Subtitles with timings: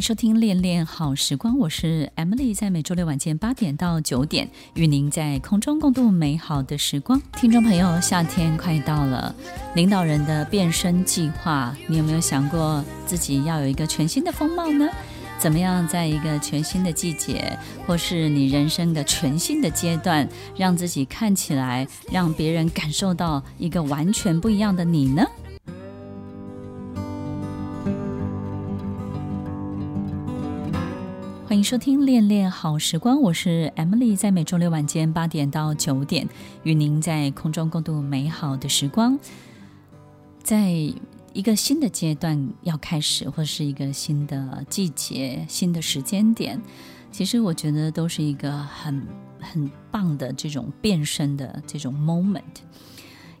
[0.00, 7.20] 迎收听《恋恋好时光》，我是 Emily，在每周六晚间八点到九点，与您在空中共度美好的时光。
[7.38, 9.34] 听众朋友，夏天快到了，
[9.74, 14.88] 领导人的变身计划，你有没有想过自己要有一个全新的风貌呢？
[15.38, 20.26] 怎么样，在一个全新的季节，或是你人生的全新的阶段，
[20.56, 25.26] 让自己看起来，让别人感受到一个完全不一样的你呢？
[31.60, 36.26] 迎收听《恋恋好时光》，我是 Emily，在每周六晚间八点到九点，
[36.62, 39.18] 与您在空中共度美好的时光。
[40.42, 46.58] 在一个新的阶段要开始，或是一个新的季节、新的时间点，
[47.12, 49.06] 其实我觉得都是一个很
[49.38, 52.40] 很棒的这种变身的这种 moment。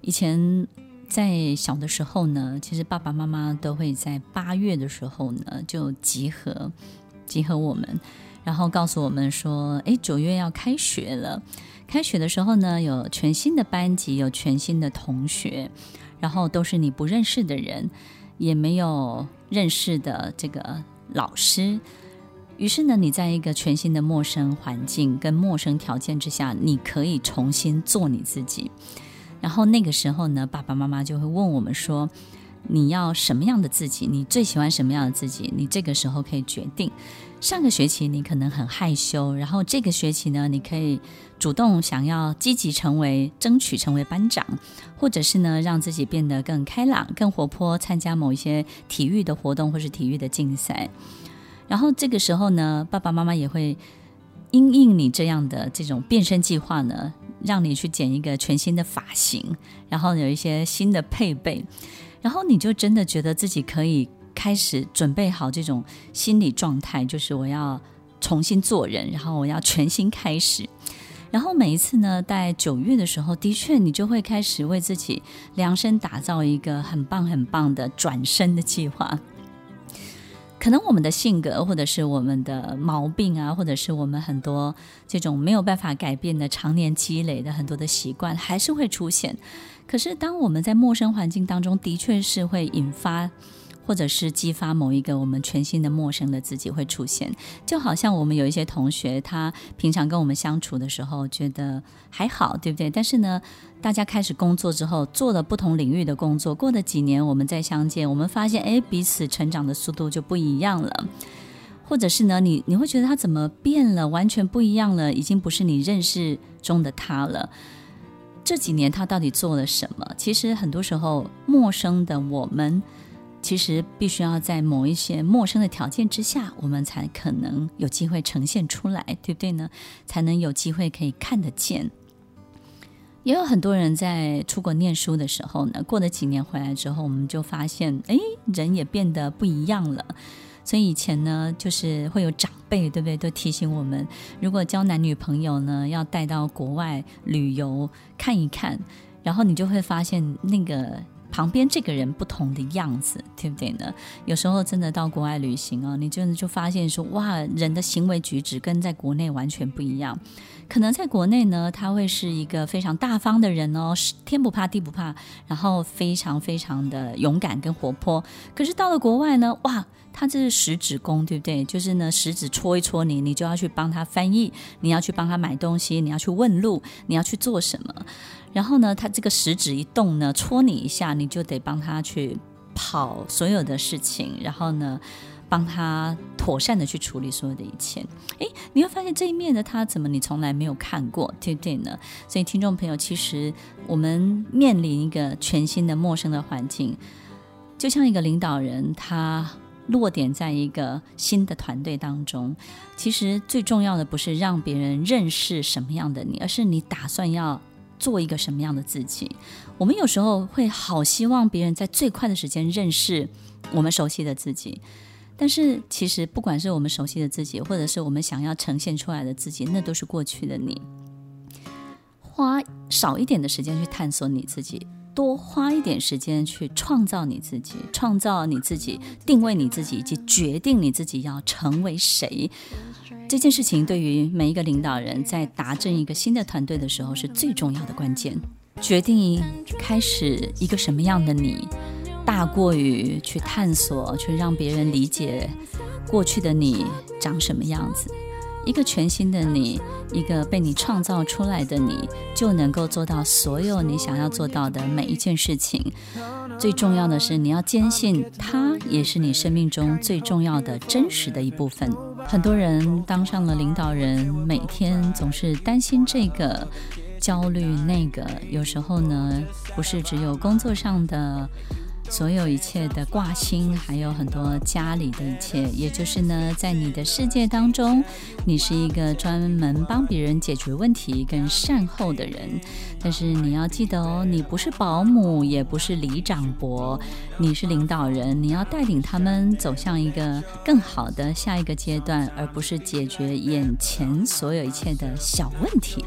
[0.02, 0.68] 以前
[1.08, 6.70] 在小的时候呢，其实爸爸妈妈都会在八月的时候呢就集合。
[7.30, 8.00] 集合我们，
[8.42, 11.40] 然后告诉我们说：“诶，九月要开学了。
[11.86, 15.70] 开学的时候呢，有全新的班级，有全新的同学，
[16.18, 17.88] 然后都是你不认识的人，
[18.36, 21.78] 也没有认识的这个老师。
[22.56, 28.70] 于是呢，你在一个全新的陌生环境跟陌生条件之下，你可以重新做你自己。
[29.40, 32.10] 然后那个时候呢，爸爸妈妈就会问我们说。”
[32.68, 34.06] 你要什么样的自己？
[34.06, 35.52] 你最喜欢什么样的自己？
[35.56, 36.90] 你这个时候可以决定。
[37.40, 41.00] 上个学期你可能很害羞，然后这个学期呢，你可以
[41.38, 44.46] 主动想要积极成为，争取成为班长，
[44.98, 50.90] 或者是呢，让自己变得更开朗、更活泼，参加某一些体育的活动或是体育的竞赛。
[51.66, 53.74] 然后这个时候呢，爸爸妈妈也会
[54.50, 59.56] 因应你这样的这种变身计划呢，让你去剪一个全新的发型，
[59.88, 61.64] 然后有一些新的配备。
[62.20, 67.80] 然后你就真的觉得自己可以开始准备好这种心理状态，就是我要
[68.20, 70.68] 重新做人，然后我要全新开始。
[71.30, 75.22] 然后每一次呢，在九月的时候，的确你就会开始为自己
[75.54, 79.18] 量身打造一个很棒很棒的转身的计划。
[80.60, 84.74] 可能我们的性格，或者是我们的毛病啊，或者是我们很多
[85.08, 89.34] 这种没有办法改变的常年积累的很多的习惯，还是会出现。
[89.86, 93.30] 可是，当我们在陌生环境当中，的确是会引发，
[93.86, 97.34] 或者是激发某一个我们全新的陌生的自己会出现。
[97.66, 102.88] 就好像我们有一些同学，他平常跟我们相处的时候觉得还好，对不对？
[102.90, 103.40] 但是呢，
[103.80, 111.06] 大家开始工作之后，做了不同领域的工作，过了几年，我们再相见，我们发现，哎，彼此成长的速度就不一样了。
[111.84, 117.50] 或者是呢，你你会觉得他怎么变了，完全不一样了，已经不是你认识中的他了。
[118.44, 120.06] 这几年他到底做了什么？
[120.16, 122.80] 其实很多时候，陌生的我们，
[123.42, 129.68] 其实必须要在某一些陌生的条件之下，我们才可能有机会呈现出来，对不对呢？
[130.06, 131.90] 才能有机会可以看得见。
[133.22, 140.04] 也有很多人在出国念书的时候呢，过了几年回来之后，我们就发现，哎，人也变得不一样了。
[140.64, 143.16] 所以以前呢，就是会有长辈，对不对？
[143.16, 144.06] 都提醒我们，
[144.40, 148.78] 如果交男女朋友呢，要带到国外旅游看一看，
[149.22, 153.92] 然后你就会发现那个旁边这个人不同的样子，对不对呢？
[154.26, 160.18] 有时候真的到国外旅行哦，你真的就发现说，哇，人的行为举止跟在国内完全不一样。
[160.68, 163.92] 可能在国内呢，他会是一个非常大方的人哦，
[164.24, 165.14] 天不怕地不怕，
[165.46, 168.22] 然后非常非常的勇敢跟活泼。
[168.54, 169.84] 可是到了国外呢，哇！
[170.12, 171.64] 他这是食指功，对不对？
[171.64, 177.94] 就是呢，食指戳一戳你，你就要去帮他翻译，你要去帮他买东西，你要去问路，你要去做什么。
[178.52, 182.36] 然后呢，他这个食指一动呢，戳你一下，你就得帮他去
[182.74, 185.00] 跑所有的事情，然后呢，
[185.48, 188.04] 帮他妥善的去处理所有的一切。
[188.38, 191.96] 诶，你会发现这一面的他，怎么你从来没有看过，对不对呢？
[192.26, 193.54] 所以，听众朋友，其实
[193.86, 196.96] 我们面临一个全新的陌生的环境，
[197.78, 199.48] 就像一个领导人，他。
[199.90, 202.54] 落点在一个新的团队当中，
[202.96, 207.60] 其实最重要的不是让别人认识什么样的你，而是你打算要
[207.98, 209.30] 做一个什么样的自己。
[209.76, 213.28] 我们有时候会好希望别人在最快的时间认识
[213.72, 214.80] 我们熟悉的自己，
[215.36, 220.80] 但是其实不管是我们熟悉的自己，或者是我们想要呈现出来的自己，那都是过去的你。
[222.20, 232.50] 花少一点的时间去探索你自己，多花一点时间去创造你自己，创造你自己，定位你自己，以及决定你自己要成为谁。
[233.28, 238.36] 这件事情对于每一个领导人在达阵一个新的团队的时候是最重要的关键。
[238.80, 239.42] 决定
[239.78, 241.68] 开始一个什么样的你，
[242.24, 245.50] 大过于去探索，去让别人理解
[246.08, 246.86] 过去的你
[247.20, 248.10] 长什么样子。
[248.66, 249.80] 一个全新的你，
[250.12, 255.92] 一个被你创造出来的你，就能够做到所有你想要做到的每一件事情。
[256.58, 261.90] 最重要的是，你要坚信它也是你生命中最重要的真实的一部分。
[262.26, 266.68] 很多人当上了领导人，每天总是担心这个，
[267.18, 268.26] 焦虑那个。
[268.50, 269.42] 有时候呢，
[269.74, 271.48] 不是只有工作上的。
[272.10, 278.02] 所有一切的挂心，还有很多家里的一切，也就是呢，在你的世界当中，
[278.44, 282.60] 你是一个专门帮别人解决问题跟善后的人。
[283.02, 287.00] 但是你要记得哦，你不是保姆，也不是里长伯，
[287.38, 296.04] 你是领导人，你要带领他们走向一个更好的下一个阶段，而不是解决眼前所有一切的小问题。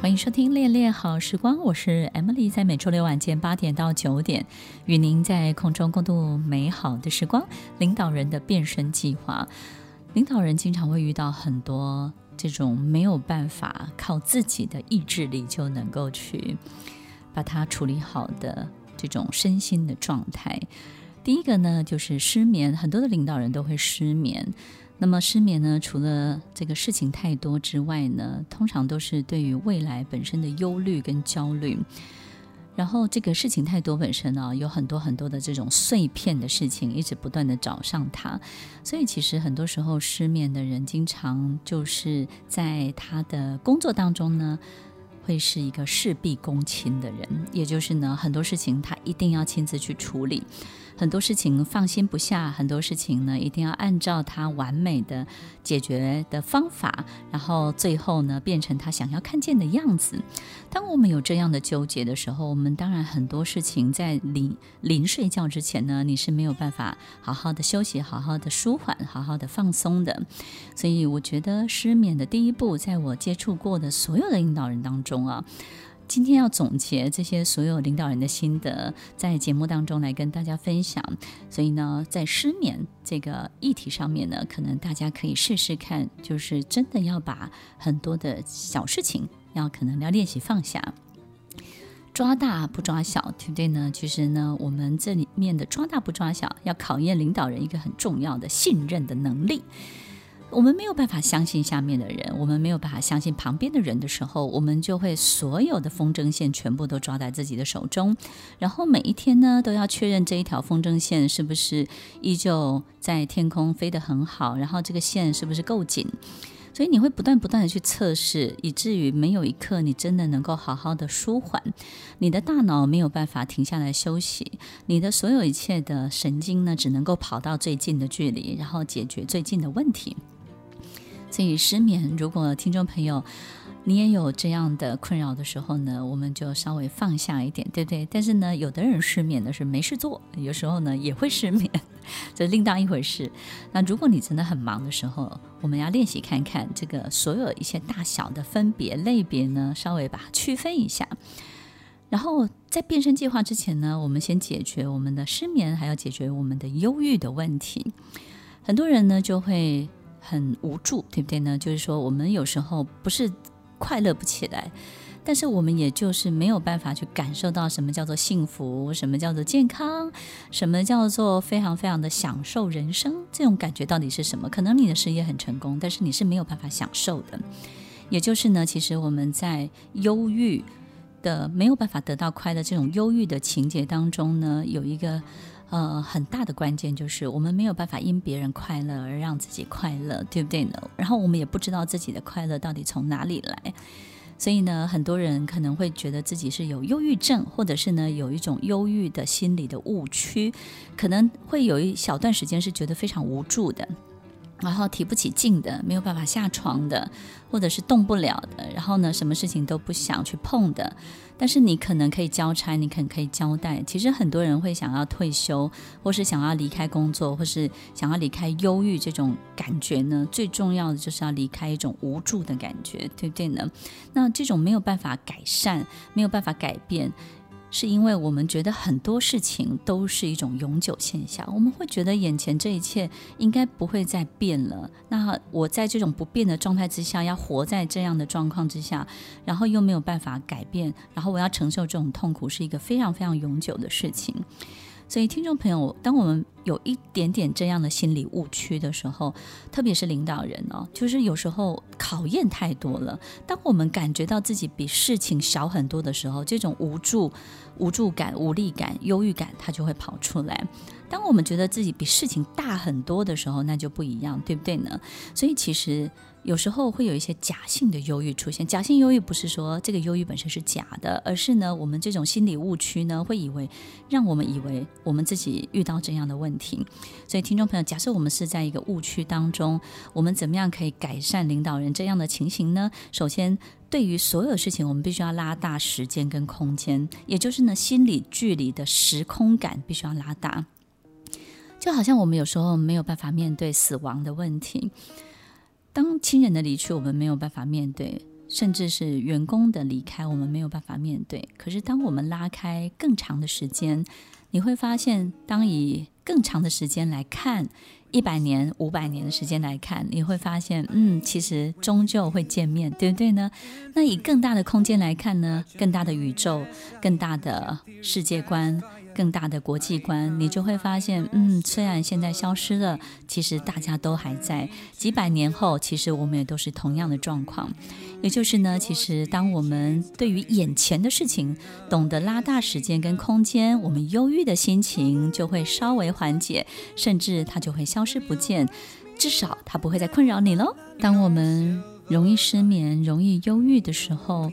[0.00, 4.46] 欢迎收听《恋恋好时光》，我是 Emily，在每周六晚间八点到九点，
[4.86, 7.46] 与您在空中共度美好的时光。
[7.78, 9.46] 领导人的变身计划，
[10.14, 16.56] 领导人经常会遇到很多这种没有办法靠自己的意志力就能够去
[17.34, 18.66] 把它处理好的
[18.96, 20.58] 这种身心的状态。
[21.22, 24.54] 第一个呢，就是失眠，很多的领导人都会失眠。
[25.02, 31.78] 那么失眠呢，除了这个事情太多之外呢，通常都是对于未来本身的忧虑跟焦虑。
[32.76, 38.38] 然后这个事情太多本身呢，有很多很多的这种碎片的事情一直不断的找上他，
[38.84, 44.58] 所以其实很多时候失眠的人，经常就是在他的工作当中呢，
[45.24, 50.42] 会是一个事必躬亲的人，也就是呢，很多事情他一定要亲自去处理。
[51.00, 55.26] 很多事情放心不下，很多事情呢，一定要按照他完美的
[55.64, 60.20] 解决的方法，然后最后呢，变成他想要看见的样子。
[60.68, 70.26] 当我们有这样的纠结的时候，我们当然很多事情在临临睡觉之前呢，你是没有办法好好的休息、好好的舒缓、好好的放松的。
[70.76, 75.42] 所以，我觉得失眠的第一步，在我接触过的所有的领导人当中啊。
[76.10, 81.00] 今天要总结这些所有领导人的心得，在节目当中来跟大家分享。
[81.48, 90.94] 所以呢，在失眠这个议题上面呢，可能大家可以试试看，就是真的要把很多的小事情，要可能要练习放下，
[92.12, 93.88] 抓大不抓小，对不对呢？
[93.94, 99.62] 其实呢，我们这里面的抓大不抓小，要考验领导人一个很重要的信任的能力。
[100.52, 108.16] 我们没有办法相信下面的人，我们没有办法相信旁边的人的时候，我们就会所有的风筝线全部都抓在自己的手中，
[108.58, 111.86] 然后每一天呢都要确认这一条风筝线是不是
[112.20, 116.04] 依旧在天空飞得很好，然后这个线是不是够紧，
[116.74, 121.62] 所以你会不断不断的去测试，以至于没有一刻你真的能够好好的舒缓，
[122.18, 130.16] 你的大脑没有办法停下来休息，你的所有一切的神经呢只能够跑到最近的距离，然后解决最近的问题。
[131.30, 133.24] 所以失眠，如果听众朋友
[133.84, 138.06] 你也有这样的困扰的时候呢，我们就稍微放下一点，对不对？
[138.10, 141.70] 但是呢，有的人失眠的是没事做，有时候呢也会失眠，
[142.34, 143.30] 这另当一回事。
[143.72, 151.08] 那如果你真的很忙的时候，我们要练习看看这个所有一些大小的分别类别呢，稍微把它区分一下。
[152.10, 157.94] 然后在变身计划之前呢，我们先解决我们的失眠，还要解决我们的忧郁的问题。
[158.62, 159.88] 很多人呢就会。
[160.30, 161.58] 很无助，对不对呢？
[161.58, 163.28] 就是说，我们有时候不是
[163.78, 164.70] 快乐不起来，
[165.24, 170.12] 但是我们也就是没有办法去感受到什么叫做幸福，什么叫做健康，
[170.52, 173.12] 什么叫做非常非常的享受人生。
[173.32, 174.48] 这种感觉到底是什么？
[174.48, 177.40] 可能你的事业很成功，但是你是没有办法享受的。
[178.08, 180.62] 也就是呢，其实我们在忧郁
[181.22, 185.20] 的没有办法得到快乐这种忧郁的情节当中呢，有一个。
[185.70, 190.90] 呃，很大的关键就是我们没有办法因别人快乐而让自己快乐，对不对呢？
[190.96, 193.72] 然后我们也不知道自己的快乐到底从哪里来，
[194.36, 200.52] 所以呢，很多人可能会觉得自己是有忧郁症，或者是呢有一种忧郁的心理的误区，
[200.96, 203.88] 可能会有一小段时间是觉得非常无助的。
[204.62, 207.10] 然后提不起劲的，没有办法下床的，
[207.50, 210.96] 或者是动不了的，然后呢，什么事情都不想去碰的。
[211.38, 213.82] 但是你可能可以交差，你可能可以交代。
[213.86, 215.70] 其实很多人会想要退休，
[216.02, 220.28] 或是想要离开工作，或是想要离开忧郁这种感觉呢。
[220.30, 223.70] 最重要的就是要离开一种无助的感觉，对不对呢？
[224.12, 227.10] 那这种没有办法改善，没有办法改变。
[227.70, 233.08] 是因为我们觉得很多事情都是一种永久现象，我们会觉得眼前这一切
[233.38, 234.90] 应该不会再变了。
[235.08, 239.06] 那我在这种不变的状态之下，要活在这样的状况之下，
[239.44, 244.34] 然后又没有办法改变，然后我要承受这种痛苦，是一个非常非常永久的事情。
[245.10, 249.34] 所以，听众朋友，当我们有一点点这样的心理误区的时候，
[249.72, 253.18] 特别是领导人哦，就是有时候考验太多了。
[253.44, 257.32] 当我们感觉到自己比事情小很多的时候，这种无助、
[257.78, 260.64] 无助感、无力感、忧郁感，它就会跑出来。
[261.08, 265.00] 当我们觉得自己比事情大很多的时候，那就不一样，对不对呢？
[265.34, 266.08] 所以，其实。
[266.42, 268.66] 有时候会有一些假性的忧郁出现。
[268.66, 273.68] 假性忧郁不是说这个忧郁本身是假的，而是呢，我们这种心理误区呢，会以为
[274.08, 276.86] 让我们以为我们自己遇到这样的问题。
[277.28, 279.80] 所以，听众朋友，假设我们是在一个误区当中，
[280.12, 282.90] 我们怎么样可以改善领导人这样的情形呢？
[283.12, 283.58] 首先，
[283.90, 290.64] 对于所有事情，我们必须要拉大时间跟空间，也就是呢，心理距离的时空感必须要拉大。
[291.78, 294.90] 就好像我们有时候没有办法面对死亡的问题。
[295.92, 301.48] 当亲人的离去，我们没有办法面对；甚至是员工的离开，我们没有办法面对。
[301.56, 304.04] 可是，当我们拉开更长的时间，
[304.52, 307.68] 你会发现，当以更长的时间来看，
[308.12, 313.50] 一百年、五百年的时间来看，你会发现，嗯，其实终究会见面，对不对呢？
[313.94, 315.64] 那以更大的空间来看呢？
[315.76, 316.64] 更大的宇宙，
[317.02, 318.80] 更大的世界观。
[319.14, 322.98] 更大的国际观，你就会发现，嗯，虽然现在消失了，
[323.28, 324.68] 其实大家都还在。
[324.92, 327.70] 几百年后，其实我们也都是同样的状况。
[328.22, 331.56] 也就是呢，其实当我们对于眼前的事情
[331.88, 338.68] 懂得拉大时间跟空间，我们忧郁的心情就会稍微缓解，甚至它就会消失不见。
[339.18, 340.74] 至少它不会再困扰你喽。
[340.98, 344.50] 当我们容易失眠、容易忧郁的时候，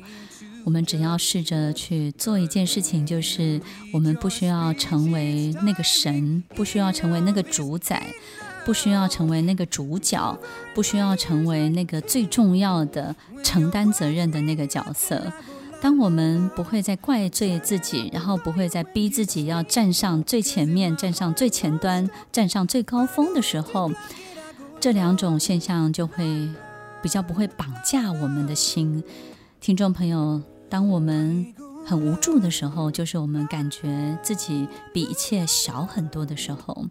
[0.67, 3.61] 我们只要试着去做一件事情，就是
[3.93, 8.05] 我们不需要成为那个神，不需要成为那个主宰，
[8.65, 10.37] 不需要成为那个主角，
[10.75, 15.31] 不需要成为那个最重要的承担责任的那个角色。
[15.79, 23.89] 当我们不会再怪罪自己，然后不会再逼自己要站上最前面、站上最前端、站上最高峰的时候，
[24.81, 26.49] 这两种现象就会
[27.01, 29.01] 比较不会绑架我们的心。
[29.61, 30.41] 听众朋友。
[30.69, 31.53] 当我们
[31.85, 36.85] 很无助的时候，就是我们感觉自己比一切小很多的时候。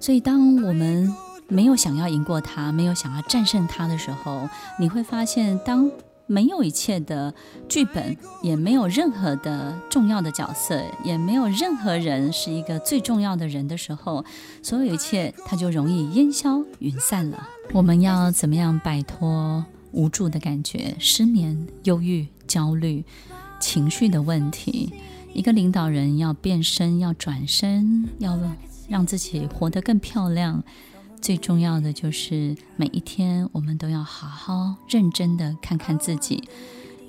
[0.00, 1.14] 所以，当我们
[1.48, 5.90] 没有想要赢过他，没有想要战胜他的时候，你会发现，当
[6.26, 7.32] 没有一切的
[7.68, 14.24] 剧本，也没有任何的重要的角色，也没有任何人是一个最重要的人的时候，
[14.62, 17.48] 所有一切它就容易烟消云散了。
[17.72, 19.64] 我们要怎么样摆脱
[19.96, 22.28] 无助的感觉、失眠、忧郁？
[22.46, 23.04] 焦虑、
[23.58, 24.92] 情绪的问题，
[25.34, 28.38] 一个领导人要变身，要转身，要
[28.88, 30.62] 让自己活得更漂亮。
[31.20, 36.48] 最重要的就是每一天，我们都要好好认真的看看自己，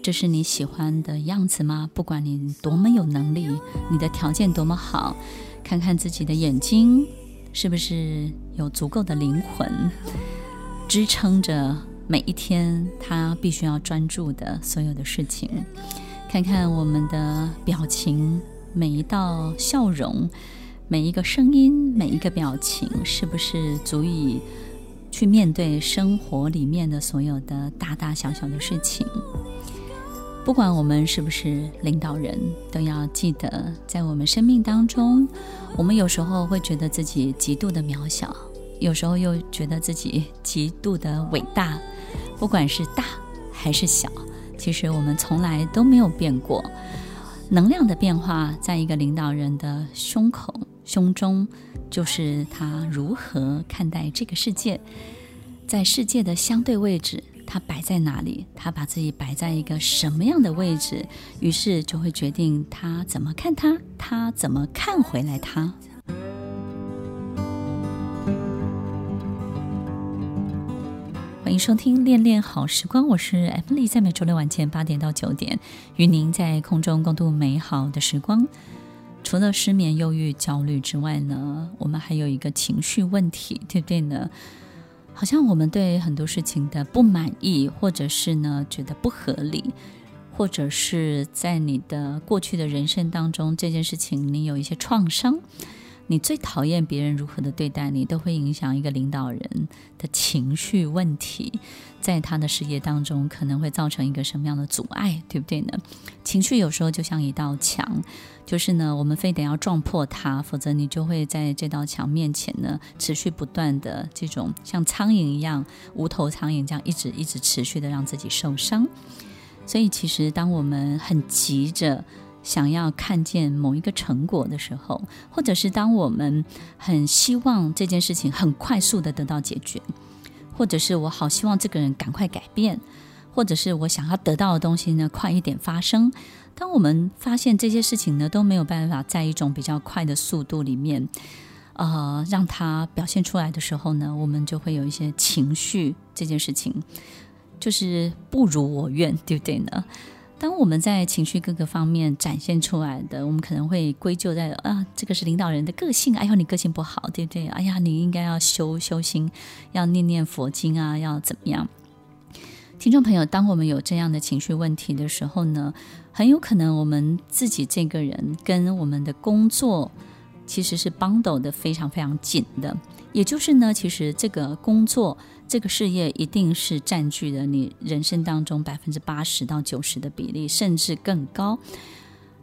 [0.01, 1.87] 这是你喜欢的样子吗？
[1.93, 3.47] 不管你多么有能力，
[3.91, 5.15] 你的条件多么好，
[5.63, 7.05] 看看自己的眼睛
[7.53, 9.71] 是不是有足够的灵魂
[10.87, 11.77] 支撑着。
[12.09, 15.49] 每一天，他必须要专注的所有的事情，
[16.29, 18.41] 看看我们的表情，
[18.73, 20.29] 每一道笑容，
[20.87, 24.39] 每一个声音，每一个表情，是不是足以
[25.11, 29.05] 去面对生活里面的所有的大大小小的事情？
[30.45, 32.39] 不管我们是不是领导人，
[32.71, 35.27] 都要记得，在我们生命当中，
[35.75, 38.33] 我们有时候会觉得自己极度的渺小，
[38.79, 41.79] 有时候又觉得自己极度的伟大。
[42.37, 43.03] 不管是大
[43.51, 44.11] 还是小，
[44.57, 46.63] 其实我们从来都没有变过。
[47.49, 50.53] 能量的变化，在一个领导人的胸口、
[50.83, 51.47] 胸中，
[51.89, 54.79] 就是他如何看待这个世界，
[55.65, 61.07] 在世界的相对位置，他摆在哪里，他把自己摆在一个什么样的位置，
[61.39, 65.73] 于是就会决定他怎么看他，他怎么看回来他。
[71.57, 75.59] 收听《恋恋好时光》，我是 Emily，在每周六晚间八点到九点，
[75.95, 78.47] 与您在空中共度美好的时光。
[79.23, 84.29] 除了失眠、忧郁、焦虑之外呢，我们还有一个情绪问题，对不对呢？
[85.13, 89.73] 好像我们对很多事情的不满意，或者是呢觉得不合理，
[90.33, 95.39] 或者是在你的过去的人生当中，这件事情你有一些创伤。
[96.07, 101.59] 你最讨厌别人如何的对待你，都会影响一个领导人的情绪问题，
[101.99, 105.77] 在他的事业当中可能会造成一个什么样的阻碍，对不对呢？
[106.23, 108.01] 情绪有时候就像一道墙，
[108.45, 118.87] 就是呢，我们非得要撞破它，否则你就会在这道墙面前呢，持续不断的这种像苍蝇一样无头苍蝇这样一直一直持续的让自己受伤。
[119.65, 122.03] 所以，其实当我们很急着。
[122.47, 126.45] 想要看见某一个成果的时候，或者是当我们
[126.77, 129.81] 很希望这件事情很快速的得到解决，
[130.55, 132.79] 或者是我好希望这个人赶快改变，
[133.33, 136.09] 或者是我想要得到的东西呢，快一点发生。
[136.55, 141.09] 当我们发现这些事情呢，都没有办法在一种比较快的速度里面，
[141.73, 145.93] 呃，让它表现出来的时候呢，我们就会有一些情绪。
[146.15, 146.81] 这件事情
[147.59, 149.83] 就是不如我愿，对不对呢？
[150.39, 156.15] 当我们在情绪各个方面展现出来的，我们可能会归咎在啊，这个是领导人的个性。
[156.15, 157.47] 哎呦，你个性不好，对不对？
[157.47, 159.31] 哎呀，你应该要修修心，
[159.71, 161.67] 要念念佛经啊，要怎么样？
[162.77, 165.73] 听众朋友，当我们有这样的情绪问题的时候呢，
[166.11, 169.91] 很有可能我们自己这个人跟我们的工作
[170.45, 172.77] 其实是 bundle 的非常非常紧的。
[173.11, 175.17] 也就是呢，其实这个工作。
[175.47, 181.57] 这个事业一定是占据了你人生当中百分之八十到九十的比例，甚至更高。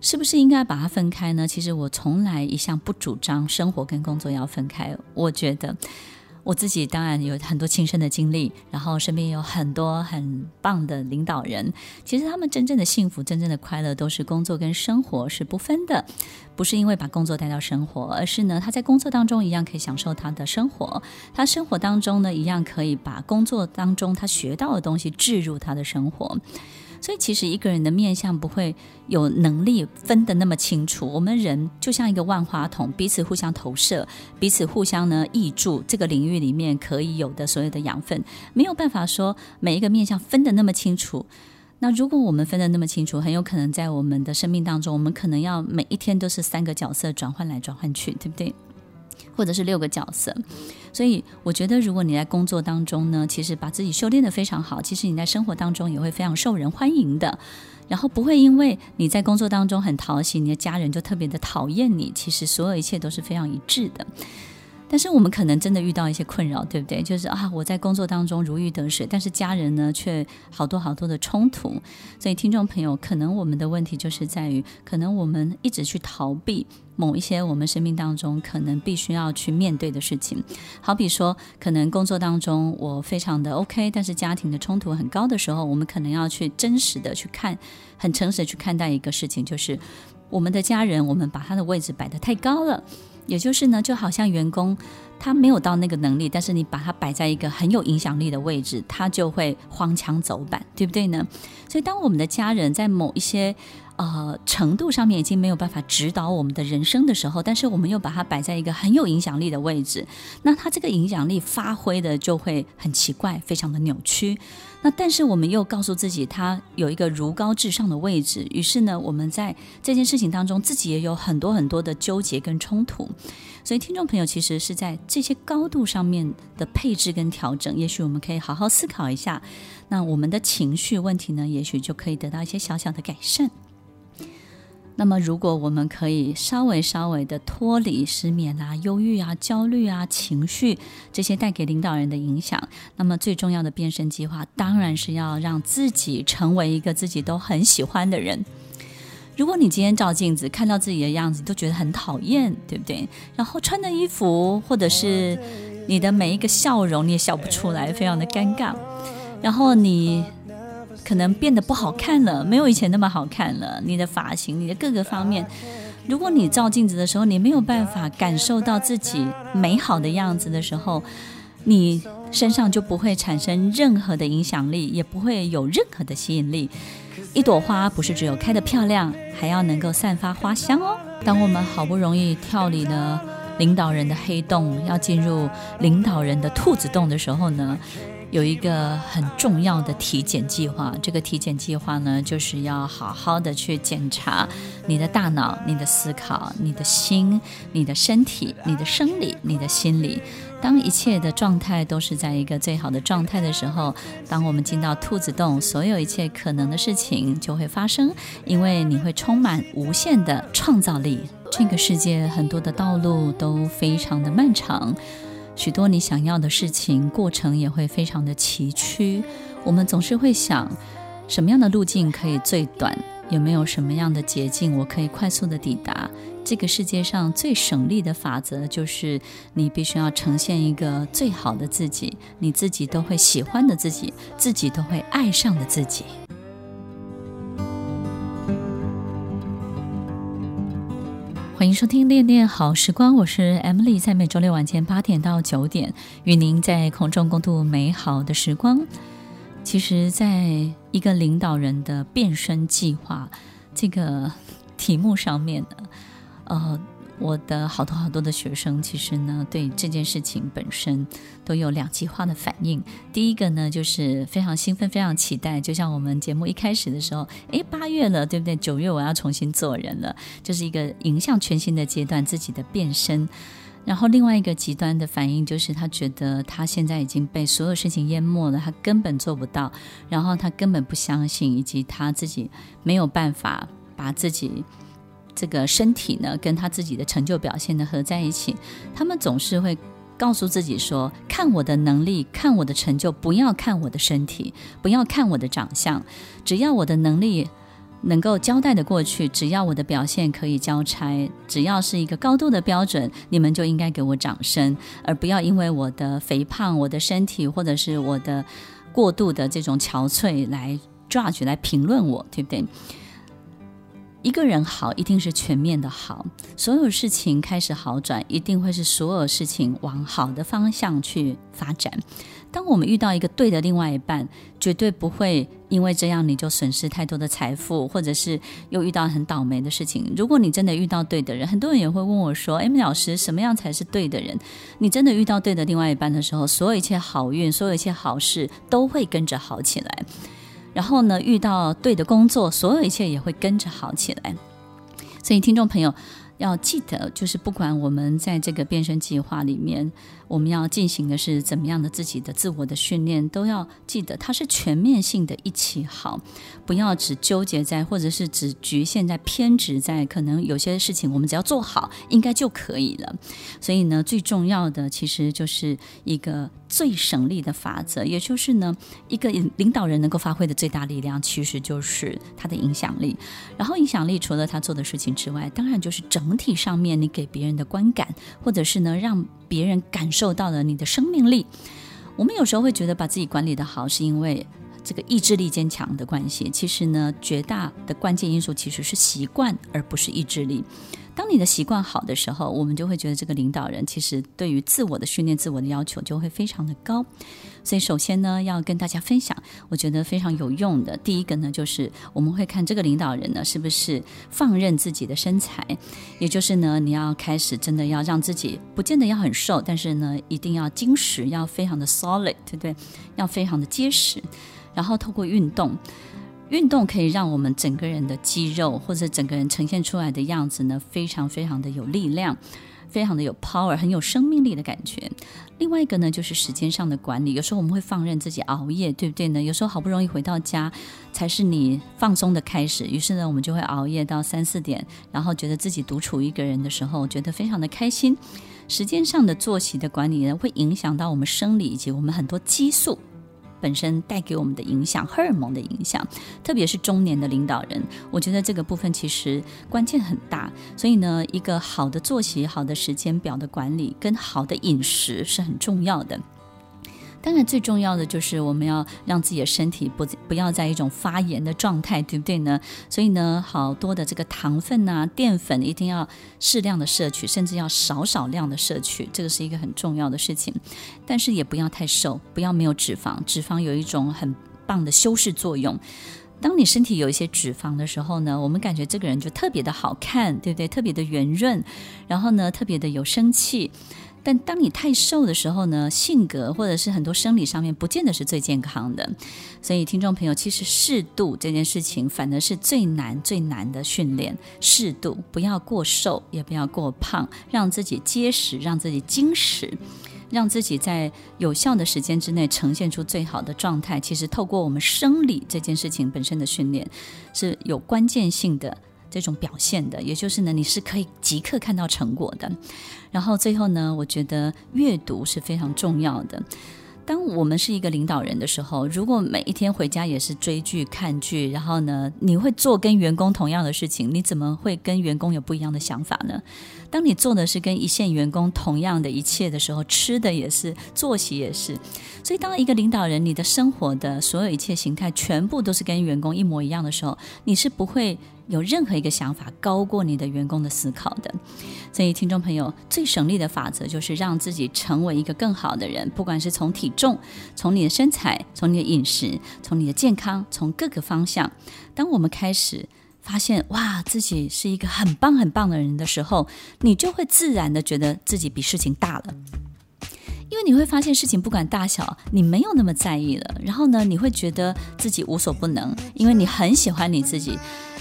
[0.01, 1.47] 是不是应该把它分开呢？
[1.47, 4.97] 其实我从来一向不主张生活跟工作要分开。
[5.15, 5.77] 我觉得。
[6.45, 11.73] 我自己当然有很多亲身的经历，然后身边有很多很棒的领导人。
[12.05, 16.05] 其实他们真正的幸福、真正的快乐，都是工作跟生活是不分的，
[16.55, 26.39] 不是因为把工作带到生活，而是呢，他在工作当中一样可以享受他的生活，他生活当中呢一样可以把工作当中他学到的东西置入他的生活。
[27.05, 28.75] 所以，其实一个人的面相不会
[29.09, 31.07] 有能力分得那么清楚。
[31.07, 34.09] 我们人就像一个万花筒，彼此互相投射，
[34.41, 41.27] 彼此互相呢挹注这个领域里面可以有的所有的养分，没有办法说每一个面相分得那么清楚。
[41.81, 48.55] 那如果我们分得那么清楚，很有可能在我们的生命当中，我们可能要每一天都是三个角色转换来转换去，对不对？
[49.37, 50.35] 或者是六个角色，
[50.93, 57.39] 所以我觉得，如果你在工作当中呢，其实把自己修炼得非常好，其实你在生活当中也会非常受人欢迎的。
[57.87, 62.11] 然后不会因为你在工作当中很讨喜，你的家人就特别的讨厌你。
[62.15, 64.07] 其实所有一切都是非常一致的。
[64.95, 67.03] 但是我们可能真的遇到一些困扰，对不对？
[67.03, 71.83] 就是啊，我在工作当中如鱼得水，但是家人呢却好多好多的冲突。
[72.21, 80.41] 所以听众朋友，可能我们的问题就是在于，可能我们一直去逃避某一些我们生命当中可能必须要去面对的事情。
[80.81, 87.59] 好比说，可能工作当中我非常的 OK，但是家庭的冲突很高的时候，我们可能要去真实的去看，
[87.97, 89.77] 很诚实的去看待一个事情，就是
[90.31, 92.85] 我们的家人，我们把他的位置摆得太高了。
[93.27, 94.77] 也就是呢，就好像员工
[95.19, 101.27] 他没有到那个能力，但是你把他摆在一个很有影响力的位置，他就会荒腔走板，对不对呢？
[101.69, 103.55] 所以，当我们的家人在某一些
[103.97, 110.07] 呃程度上面已经没有办法指导我们的人生的时候，但是我们又把他摆在一个很有影响力的位置，
[110.43, 114.39] 那他这个影响力发挥的就会很奇怪，非常的扭曲。
[114.85, 123.09] 那但是我们又告诉自己，他有一个如高至上的位置，于是呢，我们在这件事情当中，自己也有很多很多的纠结跟冲突。
[123.65, 129.41] 所以，听众朋友其实是在这些高度上面的配置跟调整，也许我们可以好好思考一下。
[129.89, 133.51] 那我们的情绪问题呢，也许就可以得到一些小小的改善。
[134.97, 140.79] 那么，如果我们可以稍微稍微的脱离失眠啊、忧郁啊、焦虑啊、情绪
[141.13, 148.45] 这些带给领导人的影响，那么最重要的变身计划当然是要让自己成为一个自己都很喜欢的人。
[149.37, 153.09] 如果你今天照镜子看到自己的样子，都觉得很讨厌，对不对？
[153.35, 155.37] 然后穿的衣服或者是
[155.89, 158.73] 你的每一个笑容，你也笑不出来，非常的尴尬。
[159.43, 160.25] 然后你。
[161.05, 163.81] 可能变得不好看了，没有以前那么好看了。
[163.85, 165.47] 你的发型，你的各个方面，
[166.09, 171.03] 如果你照镜子的时候，你没有办法感受到自己美好的样子的时候，
[171.65, 176.69] 你身上就不会产生任何的影响力，也不会有任何的吸引力。
[177.33, 180.97] 一朵花不是只有开得漂亮，还要能够散发花香哦。
[181.25, 183.21] 当我们好不容易跳离了
[183.59, 185.49] 领导人的黑洞，要进入
[185.81, 187.79] 领导人的兔子洞的时候呢，
[188.31, 190.95] 有一个很重要的体检计划。
[191.01, 194.49] 这个体检计划呢，就是要好好的去检查
[194.87, 197.41] 你的大脑、你的思考、你的心、
[197.73, 200.21] 你的身体、你的生理、你的心理。
[200.61, 203.95] 当一切的状态都是在一个最好的状态的时候，
[204.29, 208.11] 当我们进到兔子洞，所有一切可能的事情就会发生，
[208.47, 211.21] 因为你会充满无限的创造力。
[211.51, 214.93] 这个世界很多的道路都非常的漫长，
[215.57, 219.23] 许多你想要的事情过程也会非常的崎岖。
[219.65, 220.71] 我们总是会想，
[221.29, 222.97] 什么样的路径可以最短？
[223.31, 226.11] 有没有什么样的捷径我可以快速的抵达？
[226.45, 229.19] 这个世界上最省力的法则就是，
[229.55, 236.05] 你必须要呈现一个最好的自己，你自己都会喜欢的自己，自己都会爱上的自己。
[241.65, 248.87] 欢迎收听《恋恋好时光》，我是 Emily，在每周六晚间八点到九点，与您在空中共度美好的时光。
[249.63, 250.45] 其实，在
[250.91, 253.31] 一个领导人的变身计划
[253.75, 254.31] 这个
[254.77, 255.69] 题目上面呢。
[256.45, 256.79] 呃，
[257.21, 261.07] 我的好多好多的学生，其实呢，对这件事情本身
[261.45, 262.83] 都有两极化的反应。
[263.13, 268.57] 第一个呢，就是非常兴奋、非常期待，就像我们节目一开始的时候，诶，八月了，对不对？
[268.57, 273.29] 九月我要重新做人了，就是一个迎向全新的阶段，自己的变身。
[273.85, 279.71] 然后另外一个极端的反应就是，他觉得他现在已经被所有事情淹没了，他根本做不到，
[280.09, 282.51] 然后他根本不相信，以及他自己
[282.83, 284.65] 没有办法把自己。
[285.35, 288.55] 这个身体呢，跟他自己的成就表现呢合在一起，
[288.95, 289.77] 他们总是会
[290.17, 296.01] 告诉自己说：“看我的能力，看我的成就，不要看我的身体，不要看我的长相，
[296.45, 297.49] 只要我的能力
[298.03, 308.45] 能够交代的过去，只要我的表现可以交差，只要是一个高度的标准，你们就应该给我掌声，而不要因为我的肥胖、我的身体或者是我的
[308.93, 310.79] 过度的这种憔悴来
[311.11, 312.65] judge 来评论我，对不对？”
[314.25, 316.25] 一个人好，一定是全面的好。
[316.57, 321.93] 所有事情开始好转，一定会是所有事情往好的方向去发展。
[322.51, 324.27] 当我们遇到一个对的另外一半，
[324.59, 330.11] 绝对不会因为这样你就损失太多的财富，或者是又遇到很倒霉的事情。
[330.17, 334.39] 如果你真的遇到对的人，很多人也会问我说：“M 老师，什么样才是对的人？”
[334.79, 340.07] 你真的遇到对的另外一半的时候，所有一切好运，所有一切好事都会跟着好起来。
[340.75, 344.37] 然后呢，遇到对的工作，所有一切也会跟着好起来。
[345.23, 345.95] 所以，听众朋友。
[346.39, 349.91] 要记得，就是不管我们在这个变身计划里面，
[350.35, 356.21] 我们要进行的是怎么样的自己的自我的训练，都要记得它是全面性的一起好，
[356.67, 363.17] 不要只纠结在，或者是只局限在偏执在，可能有些事情我们只要做好，应该就可以了。
[363.61, 368.77] 所以呢，最重要的其实就是一个最省力的法则，也就是呢，
[369.09, 373.17] 一个领导人能够发挥的最大力量，其实就是他的影响力。
[373.57, 376.35] 然后，影响力除了他做的事情之外，当然就是整。
[376.37, 381.47] 体上面，你给别人的观感，或者是呢，让别人感受到了你的生命力。
[382.17, 384.47] 我们有时候会觉得把自己管理的好，是因为
[384.83, 386.49] 这个意志力坚强的关系。
[386.51, 390.63] 其实呢，绝大的关键因素其实是习惯，而不是意志力。
[391.15, 397.05] 当你的习惯好的时候，我们就会觉得这个领导人其实对于自我的训练、自我的要求就会非常的高。
[397.63, 399.35] 所以，首先呢，要跟大家分享，
[399.71, 400.97] 我觉得非常有用的。
[400.99, 405.65] 第一个呢，就是我们会看这个领导人呢，是不是放任自己的身材，
[406.19, 412.77] 也就是呢，你要开始真的要让自己，不见得要很瘦，但是呢，一定要精实，要非常的 solid，对不对？
[413.17, 414.23] 要非常的结实，
[414.75, 415.75] 然后透过运动。
[416.51, 422.37] 运动可以让我们整个人的肌肉或者整个人呈现出来的样子呢，非常非常的有力量，
[422.89, 425.11] 非常的有 power，很有生命力的感觉。
[425.59, 427.33] 另外一个呢，就是时间上的管理。
[427.33, 429.43] 有时候我们会放任自己熬夜，对不对呢？
[429.43, 430.71] 有时候好不容易回到家，
[431.13, 432.85] 才是你放松的开始。
[432.85, 438.17] 于是呢，我们就会熬夜到三四点，然后觉得自己独处一个人的时候，觉得非常的开心。
[438.69, 442.99] 时间上的作息的管理呢，会影响到我们生理以及我们很多激素。
[443.65, 446.07] 本身带给我们的影响，荷尔蒙的影响，
[446.43, 450.53] 特别是中年的领导人，我觉得这个部分其实关键很大。
[450.77, 456.21] 所以呢，一个好的作息、好的时间表的管理，跟好的饮食是很重要的。
[457.25, 462.61] 当然，最重要的就是我们要让自己的身体不不要在一种发炎的状态，对不对呢？
[462.91, 466.07] 所以呢，好多的这个糖分啊、淀粉一定要
[466.39, 470.55] 适量的摄取，甚至要少少量的摄取，这个是一个很重要的事情。
[471.07, 474.35] 但是也不要太瘦，不要没有脂肪，脂肪有一种很
[474.67, 475.81] 棒的修饰作用。
[476.43, 480.69] 当你身体有一些脂肪的时候呢，我们感觉这个人就特别的好看，对不对？
[480.69, 481.65] 特别的圆润，
[482.07, 483.71] 然后呢，特别的有生气。
[484.25, 489.09] 但当你太瘦的时候呢，性格或者是很多生理上面不见得是最健康的。
[489.63, 494.37] 所以，听众朋友，其实适度这件事情反而是最难最难的训练。
[494.61, 499.73] 适度，不要过瘦，也不要过胖，让自己结实，让自己精实。
[500.31, 506.89] 让自己在有效的时间之内呈现出最好的状态，其实透过我们生理这件事情本身的训练
[507.33, 508.77] 是有关键性的
[509.15, 512.51] 这种表现的，也就是呢，你是可以即刻看到成果的。
[513.13, 516.43] 然后最后呢，我觉得阅读是非常重要的。
[517.07, 526.43] 当我们是一个领导人的时候，如果每一天回家也是追剧、看剧，然后呢，你会做跟员工同样的事情，你怎么会跟员工有不一样的想法呢？
[526.91, 531.77] 当你做的是跟一线员工同样的一切的时候，吃的也是，作息也是，
[532.23, 538.17] 所以当一个领导人，你的生活的所有一切形态全部都是跟员工一模一样的时候，你是不会
[538.49, 541.35] 有任何一个想法高过你的员工的思考的。
[541.93, 547.19] 所以，听众朋友，最省力的法则就是让自己成为一个更好的人，不管是从体重、
[547.55, 551.51] 从你的身材、从你的饮食、从你的健康、从各个方向，
[551.95, 552.89] 当我们开始。
[553.27, 556.47] 发现哇，自己是一个很棒很棒的人的时候，
[556.81, 559.35] 你就会自然的觉得自己比事情大了，
[560.51, 563.55] 因为你会发现事情不管大小，你没有那么在意了。
[563.63, 567.59] 然后呢，你会觉得自己无所不能，因为你很喜欢你自己，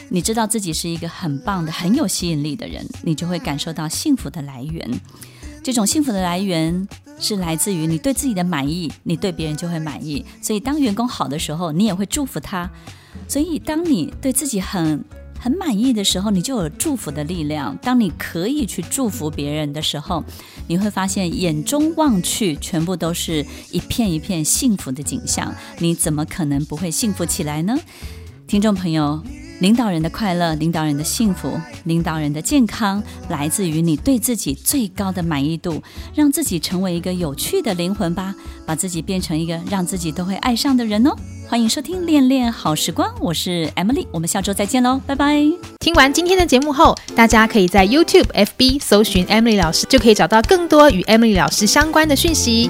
[0.10, 4.90] 你知道自己是一个很棒的、很有吸引力的人，你就会感受到幸福的来源。
[5.64, 6.88] 这种幸福的来源
[7.20, 10.26] 是来自于你对自己的满意，你对别人就会满意。
[10.42, 12.70] 所以当员工好的时候，你也会祝福他。
[13.28, 15.04] 所以，当你对自己很
[15.40, 17.78] 很满意的时候，你就有祝福的力量。
[17.78, 20.24] 当你可以去祝福别人的时候，
[20.68, 25.54] 你会发现眼中望去，全部都是一片一片幸福的景象。
[25.80, 27.78] 你怎么可能不会幸福起来呢？
[28.48, 29.24] 听众朋友，
[29.64, 35.82] 领导人的快乐、领导人的幸福、领导人的健康，来自于你对自己最高的满意度，
[36.14, 41.16] 让自己成为一个有趣的灵魂吧，把自己变成一个让自己都会爱上的人哦。
[41.48, 45.42] 欢迎收听《恋恋好时光》，我是 Emily，我们下周再见喽，拜拜。
[45.80, 52.70] 听完今天的节目后，大家可以在 YouTube、FB 搜寻 Emily 老师，就可以找到更多与 Emily 老师相关的讯息。